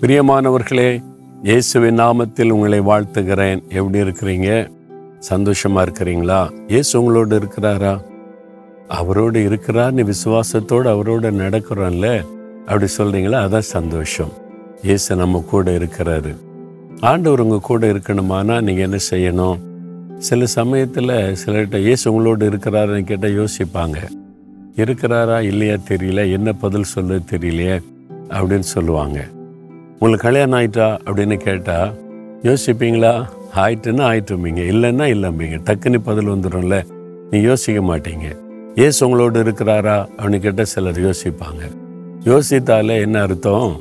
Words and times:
பிரியமானவர்களே 0.00 1.02
இயேசுவின் 1.42 1.98
நாமத்தில் 1.98 2.50
உங்களை 2.50 2.80
வாழ்த்துகிறேன். 2.80 3.68
எப்படி 3.68 3.98
இருக்கிறீங்க? 3.98 4.70
சந்தோஷமா 5.30 5.86
இருக்கிறீங்களா? 5.88 6.50
இயேசு 6.68 7.00
உங்களோடு 7.00 7.38
இருக்கிறாரா? 7.38 8.00
அவரோடு 8.88 9.40
இருக்கிறார்னு 9.40 10.12
விசுவாசத்தோடு 10.12 10.88
அவரோடு 10.88 11.30
நடக்கிறோம்ல? 11.30 12.24
அப்படி 12.58 12.84
சொல்றீங்களா? 12.98 13.48
அதான் 13.48 13.58
சந்தோஷம். 13.58 14.32
இயேசு 14.82 15.16
நம்ம 15.16 15.44
கூட 15.50 15.70
இருக்கிறாரு. 15.70 16.36
ஆண்டவர் 17.00 17.40
உங்க 17.40 17.58
கூட 17.62 17.86
இருக்கணுமானா 17.86 18.62
நீங்க 18.62 18.80
என்ன 18.80 18.96
செய்யணும்? 19.10 19.58
சில 20.18 20.46
சமயத்தில் 20.46 21.36
சிலர்கிட்ட 21.46 21.80
இயேசு 21.80 22.12
உங்களோடு 22.12 22.48
இருக்கிறாருன்னு 22.48 23.04
கேட்டால் 23.04 23.44
யோசிப்பாங்க. 23.44 23.96
இருக்கிறாரா 24.76 25.40
இல்லையா 25.40 25.74
தெரியல? 25.74 26.32
என்ன 26.32 26.52
பதில் 26.52 26.82
சொல்ல 26.82 27.14
தெரியலையே? 27.14 27.82
அப்படின்னு 28.28 28.58
சொல்லுவாங்க. 28.58 29.24
உங்களுக்கு 30.00 30.28
கல்யாணம் 30.28 30.58
ஆயிட்டா 30.58 30.98
அப்படின்னு 31.04 31.36
கேட்டால் 31.36 31.94
யோசிப்பீங்களா? 32.42 33.26
ஆயிட்டுன்னா 33.54 34.04
ஆயிட்டும்பீங்க 34.10 34.62
இல்லைன்னா 34.72 35.06
இல்லைம்பீங்க 35.14 35.58
டக்குன்னு 35.64 35.98
பதில் 35.98 36.28
வந்துடும்ல. 36.28 36.86
நீ 37.30 37.40
யோசிக்க 37.40 37.80
மாட்டீங்க. 37.80 38.36
ஏசு 38.76 39.06
உங்களோடு 39.06 39.42
இருக்கிறாரா? 39.42 40.08
அப்படின்னு 40.16 40.38
கேட்டால் 40.38 40.64
சிலர் 40.64 41.00
யோசிப்பாங்க. 41.00 41.70
யோசித்தாலே 42.24 43.00
என்ன 43.00 43.20
அர்த்தம்? 43.20 43.76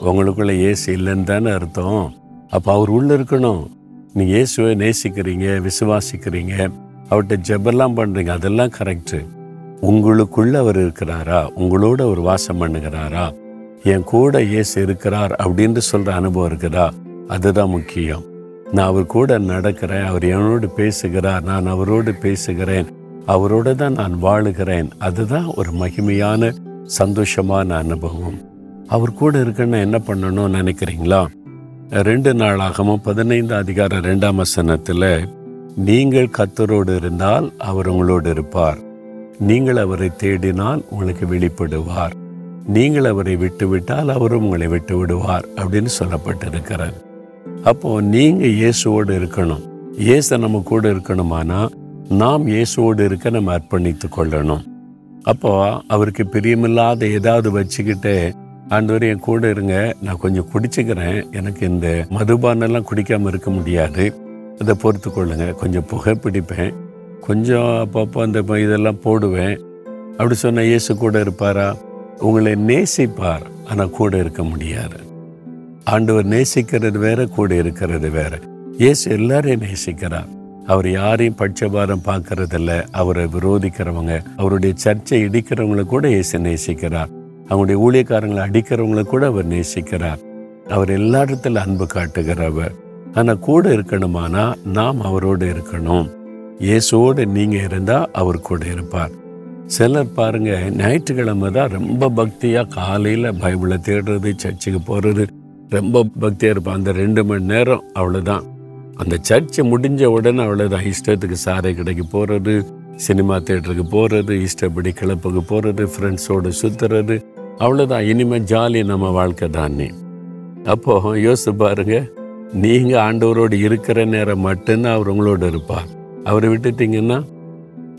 உங்களுக்குள்ள 0.00 0.58
ஏசு 0.58 0.96
இல்லைன்னு 0.96 1.24
தானே 1.24 1.50
அர்த்தம். 1.50 2.14
அப்போ 2.50 2.72
அவர் 2.72 2.88
உள்ளே 2.88 3.14
இருக்கணும். 3.14 3.66
நீ 4.12 4.24
இயேசுவை 4.24 4.74
நேசிக்கிறீங்க 4.74 5.68
விசுவாசிக்கிறீங்க. 5.68 6.72
அவர்கிட்ட 7.10 7.36
ஜெபெல்லாம் 7.48 7.96
பண்ணுறீங்க 7.96 8.28
அதெல்லாம் 8.28 8.70
கரெக்டு 8.78 9.26
உங்களுக்குள்ளே 9.82 10.56
அவர் 10.56 10.78
இருக்கிறாரா? 10.78 11.50
உங்களோட 11.56 12.00
அவர் 12.02 12.20
வாசம் 12.20 12.60
பண்ணுகிறாரா? 12.60 13.42
என் 13.92 14.04
கூட 14.04 14.42
இயேசு 14.42 14.82
இருக்கிறார் 14.82 15.32
அப்படின்னு 15.32 15.80
சொல்ற 15.92 16.08
அனுபவம் 16.10 16.50
இருக்குதா? 16.50 16.90
அதுதான் 17.28 17.68
முக்கியம். 17.68 18.22
நான் 18.72 18.86
அவர் 18.86 19.06
கூட 19.06 19.38
நடக்கிறேன் 19.38 20.04
அவர் 20.04 20.24
என்னோடு 20.24 20.68
பேசுகிறார் 20.68 21.42
நான் 21.42 21.66
அவரோடு 21.66 22.14
பேசுகிறேன் 22.14 22.86
அவரோட 23.26 23.74
தான் 23.74 23.92
நான் 23.92 24.22
வாழுகிறேன். 24.22 24.88
அதுதான் 24.98 25.44
ஒரு 25.44 25.70
மகிமையான 25.72 26.52
சந்தோஷமான 26.98 27.68
அனுபவம். 27.68 28.38
அவர் 28.88 29.12
கூட 29.12 29.40
இருக்குன்னு 29.40 29.80
என்ன 29.80 30.00
பண்ணணும்னு 30.06 30.56
நினைக்கிறீங்களா? 30.60 31.26
ரெண்டு 31.88 32.32
நாளாகவும் 32.32 33.02
பதினைந்து 33.02 33.54
அதிகார 33.54 34.00
ரெண்டாம் 34.00 34.34
வசனத்தில் 34.34 35.28
நீங்கள் 35.76 36.34
கத்தரோடு 36.38 36.96
இருந்தால் 36.96 37.52
அவர் 37.58 37.88
உங்களோடு 37.88 38.30
இருப்பார். 38.30 38.78
நீங்கள் 39.38 39.76
அவரை 39.76 40.10
தேடினால் 40.18 40.84
உங்களுக்கு 40.90 41.26
வெளிப்படுவார். 41.26 42.22
நீங்கள் 42.66 43.04
அவரை 43.04 43.36
விட்டுவிட்டால் 43.36 44.08
அவர் 44.08 44.32
உங்களை 44.32 44.66
விட்டு 44.66 44.98
விடுவார் 44.98 45.46
அப்படின்னு 45.56 45.90
சொல்லப்பட்டிருக்கிறார் 45.98 46.94
அப்போ 47.64 48.00
நீங்க 48.00 48.46
இயேசுவோடு 48.46 49.12
இருக்கணும். 49.20 49.64
இயேசு 49.96 50.38
நம்ம 50.38 50.62
கூட 50.64 50.92
இருக்கணுமானா 50.92 51.68
நாம் 52.08 52.46
இயேசுவோடு 52.46 53.00
இருக்க 53.00 53.30
நம்ம 53.30 53.58
அர்ப்பணித்து 53.58 54.08
கொள்ளணும். 54.16 54.64
அப்போ 55.22 55.82
அவருக்கு 55.86 56.24
பிரியமில்லாத 56.32 57.10
ஏதாவது 57.10 57.50
வச்சுக்கிட்டு 57.50 58.32
ஆண்டவர் 58.68 59.02
என் 59.02 59.18
கூட 59.18 59.50
இருங்க 59.50 59.94
நான் 60.02 60.18
கொஞ்சம் 60.18 60.48
குடிச்சுக்கிறேன். 60.52 61.30
எனக்கு 61.30 61.66
இந்த 61.66 62.06
மதுபானெல்லாம் 62.10 62.88
குடிக்காமல் 62.90 63.26
இருக்க 63.26 63.50
முடியாது. 63.50 64.14
அதை 64.60 64.74
பொறுத்து 64.82 65.10
கொள்ளுங்க. 65.10 65.54
கொஞ்சம் 65.54 65.86
புகை 65.86 66.14
பிடிப்பேன். 66.14 66.74
கொஞ்சம் 67.20 67.70
அப்பப்போ 67.84 68.20
அந்த 68.20 68.58
இதெல்லாம் 68.58 69.00
போடுவேன். 69.00 69.56
அப்படி 70.16 70.34
சொன்ன 70.34 70.64
இயேசு 70.64 70.96
கூட 70.96 71.20
இருப்பாரா? 71.20 71.74
உங்களை 72.18 72.54
நேசிப்பார் 72.54 73.42
ஆனால் 73.70 73.90
கூட 73.90 74.18
இருக்க 74.18 74.42
முடியாது. 74.42 74.98
ஆண்டவர் 75.84 76.26
நேசிக்கிறது 76.26 76.98
வேற 76.98 77.26
கூட 77.26 77.54
இருக்கிறது 77.54 78.10
வேற. 78.10 78.38
இயேசு 78.78 79.10
எல்லாரையும் 79.10 79.60
நேசிக்கிறார். 79.60 80.30
அவர் 80.66 80.90
யாரையும் 80.90 81.36
பட்சபாரம் 81.38 82.06
பார்க்கறதில்ல 82.06 82.84
அவரை 82.90 83.24
விரோதிக்கிறவங்க 83.24 84.22
அவருடைய 84.36 84.74
சர்ச்சை 84.84 85.18
இடிக்கிறவங்களை 85.28 85.84
கூட 85.84 86.08
இயேசு 86.08 86.38
நேசிக்கிறார். 86.38 87.10
அவங்களுடைய 87.48 87.78
ஊழியக்காரங்களை 87.86 88.42
அடிக்கிறவங்களை 88.48 89.02
கூட 89.02 89.26
அவர் 89.26 89.46
நேசிக்கிறார். 89.46 90.22
அவர் 90.68 90.90
எல்லா 90.90 91.22
இடத்துல 91.22 91.54
அன்பு 91.54 91.86
காட்டுகிறவர். 91.94 92.74
ஆனால் 93.14 93.38
கூட 93.38 93.68
இருக்கணுமானா 93.68 94.54
நாம் 94.64 95.00
அவரோடு 95.00 95.46
இருக்கணும். 95.46 96.08
இயேசுவோடு 96.60 97.26
நீங்க 97.26 97.56
இருந்தா 97.56 98.08
அவர் 98.12 98.40
கூட 98.40 98.66
இருப்பார். 98.66 99.10
சிலர் 99.66 100.14
பாருங்க 100.14 100.58
ஞாயிற்றுக்கிழமை 100.70 101.50
தான் 101.50 101.68
ரொம்ப 101.68 102.08
பக்தியாக 102.08 102.68
காலையில் 102.74 103.28
பைபிளை 103.32 103.78
தேடுறது 103.78 104.30
சர்ச்சுக்கு 104.36 104.80
போகிறது 104.80 105.24
ரொம்ப 105.70 106.04
பக்தியாக 106.20 106.54
இருப்பான் 106.54 106.74
அந்த 106.74 106.92
ரெண்டு 106.92 107.24
மணி 107.24 107.44
நேரம் 107.44 107.84
அவ்வளோதான் 107.92 108.44
அந்த 108.96 109.18
சர்ச்சு 109.28 109.60
முடிஞ்ச 109.70 110.04
உடனே 110.04 110.42
அவ்வளோதான் 110.42 110.84
இஷ்டத்துக்கு 110.92 111.36
சாரை 111.44 111.74
கடைக்கு 111.74 112.04
போகிறது 112.06 112.54
சினிமா 112.96 113.36
தேட்டருக்கு 113.36 113.86
போகிறது 113.90 114.34
இஷ்டப்படி 114.40 114.92
கிளப்புக்கு 114.92 115.42
போகிறது 115.42 115.84
ஃப்ரெண்ட்ஸோடு 115.84 116.50
சுத்துறது. 116.62 117.16
அவ்வளோதான் 117.58 118.00
இனிமேல் 118.00 118.42
ஜாலி 118.42 118.84
நம்ம 118.84 119.10
வாழ்க்கை 119.10 119.48
தானே. 119.48 119.90
அப்போது 120.64 121.20
யோசிச்சு 121.26 121.52
பாருங்க 121.56 122.10
நீங்கள் 122.52 123.02
ஆண்டவரோடு 123.02 123.52
இருக்கிற 123.52 124.04
நேரம் 124.04 124.40
மட்டும்தான் 124.40 124.94
அவர் 124.94 125.10
உங்களோட 125.12 125.42
இருப்பார். 125.42 125.88
அவரை 126.24 126.48
விட்டுட்டீங்கன்னா 126.48 127.24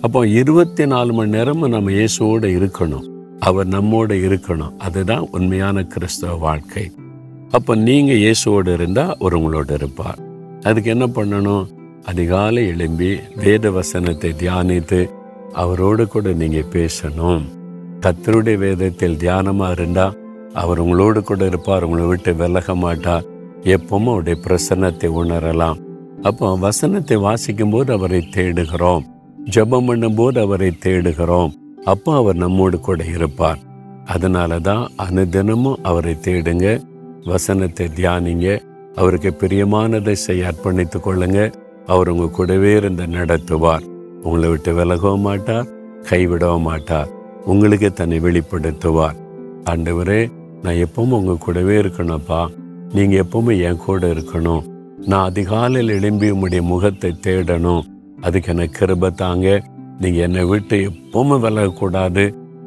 அப்போ 0.02 0.28
இருபத்தி 0.28 0.86
நாலு 0.86 1.14
மணி 1.14 1.30
நேரமும் 1.30 1.70
நம்ம 1.70 1.92
இயேசுவோட 1.92 2.46
இருக்கணும். 2.58 3.10
அவர் 3.40 3.68
நம்மோட 3.68 4.14
இருக்கணும். 4.28 4.78
அதுதான் 4.78 5.28
உண்மையான 5.32 5.84
கிறிஸ்தவ 5.84 6.36
வாழ்க்கை. 6.36 6.92
அப்போ 7.52 7.76
நீங்க 7.76 8.14
இயேசுவோடு 8.14 8.74
இருந்தா 8.74 9.16
ஒரு 9.20 9.38
உங்களோடு 9.38 9.74
இருப்பார். 9.74 10.20
அதுக்கு 10.64 10.90
என்ன 10.90 11.06
பண்ணணும்? 11.06 11.68
அதிகாலை 12.06 12.68
எழும்பி 12.68 13.20
வேத 13.36 13.72
வசனத்தை 13.72 14.34
தியானித்து 14.40 15.10
அவரோடு 15.54 16.08
கூட 16.08 16.32
நீங்க 16.32 16.58
பேசணும். 16.58 17.42
கத்தருடைய 18.00 18.58
வேதத்தில் 18.58 19.16
தியானமா 19.16 19.72
இருந்தா 19.72 20.14
அவர் 20.54 20.80
உங்களோடு 20.80 21.24
கூட 21.24 21.46
இருப்பார். 21.46 21.84
உங்களை 21.84 22.06
விட்டு 22.06 22.36
விலக 22.36 22.76
மாட்டார். 22.76 23.24
எப்பவும் 23.64 24.06
அவருடைய 24.06 24.42
பிரசன்னத்தை 24.48 25.10
உணரலாம். 25.24 25.78
அப்போ 26.22 26.58
வசனத்தை 26.58 27.18
வாசிக்கும்போது 27.18 27.92
அவரை 27.92 28.28
தேடுகிறோம். 28.32 29.15
ஜெபம் 29.50 29.88
பண்ணும்போது 29.88 30.42
அவரை 30.42 30.72
தேடுகிறோம். 30.72 31.54
அப்போ 31.86 32.16
அவர் 32.16 32.36
நம்மோடு 32.36 32.80
கூட 32.80 33.04
இருப்பார். 33.04 33.58
அதனால 34.06 34.60
தான் 34.60 34.92
அனுதினமும் 34.98 35.84
அவரை 35.84 36.18
தேடுங்க. 36.22 36.84
வசனத்தை 37.26 37.90
தியானிங்க. 37.96 38.62
அவருக்கு 38.96 39.36
பிரியமானதை 39.40 40.12
செய்ய 40.12 40.54
அர்ப்பணித்துக் 40.54 41.06
கொள்ளுங்க. 41.06 41.54
அவர் 41.86 42.10
உங்க 42.10 42.28
கூடவே 42.28 42.76
இருந்து 42.76 43.06
நடத்துவார். 43.06 43.84
உங்களை 44.24 44.50
விட்டு 44.50 44.74
விலகவும் 44.74 45.22
மாட்டார் 45.22 45.68
கைவிடவும் 46.10 46.62
மாட்டார். 46.62 47.08
உங்களுக்கு 47.46 47.94
தன்னை 47.94 48.20
வெளிப்படுத்துவார். 48.20 49.16
ஆண்டவரே 49.66 50.32
நான் 50.64 50.74
எப்பவும் 50.74 51.10
உங்க 51.10 51.36
கூடவே 51.36 51.76
இருக்கணும்ப்பா. 51.78 52.48
நீங்க 52.94 53.24
எப்பவுமே 53.24 53.62
என் 53.62 53.78
கூட 53.78 54.08
இருக்கணும். 54.08 54.64
நான் 55.06 55.26
அதிகாலையில் 55.26 55.96
எழும்பி 55.96 56.32
உம்முடைய 56.32 56.62
முகத்தை 56.62 57.16
தேடணும். 57.24 57.82
அதுக்கு 58.26 58.52
எனக்கு 58.54 58.80
கிருபை 58.80 59.10
தாங்க. 59.10 59.48
நீங்கள் 60.00 60.24
என்னை 60.24 60.44
விட்டு 60.44 60.78
எப்பவுமே 60.90 61.38
விலகக்கூடாது. 61.46 62.24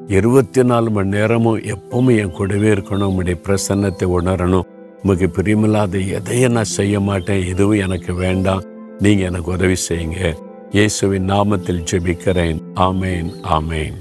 இருபத்தி 0.08 0.64
நாலு 0.64 0.90
மணி 0.90 1.08
நேரமும் 1.08 1.62
எப்பவுமே 1.74 2.14
என் 2.18 2.36
கூடவே 2.38 2.68
இருக்கணும். 2.72 3.10
உங்களுடைய 3.10 3.38
பிரசன்னத்தை 3.46 4.06
உணரணும். 4.18 4.68
உங்களுக்கு 5.02 5.28
பிரியமில்லாத 5.36 6.08
எதையும் 6.08 6.52
நான் 6.52 6.74
செய்ய 6.78 7.00
மாட்டேன். 7.00 7.46
எதுவும் 7.46 7.82
எனக்கு 7.86 8.14
வேண்டாம். 8.14 8.64
நீங்கள் 8.98 9.26
எனக்கு 9.26 9.50
உதவி 9.50 9.76
செய்யுங்க. 9.88 10.34
இயேசுவின் 10.70 11.30
நாமத்தில் 11.30 11.84
ஜெபிக்கிறேன். 11.90 12.60
ஆமேன் 12.74 13.30
ஆமேன். 13.58 13.98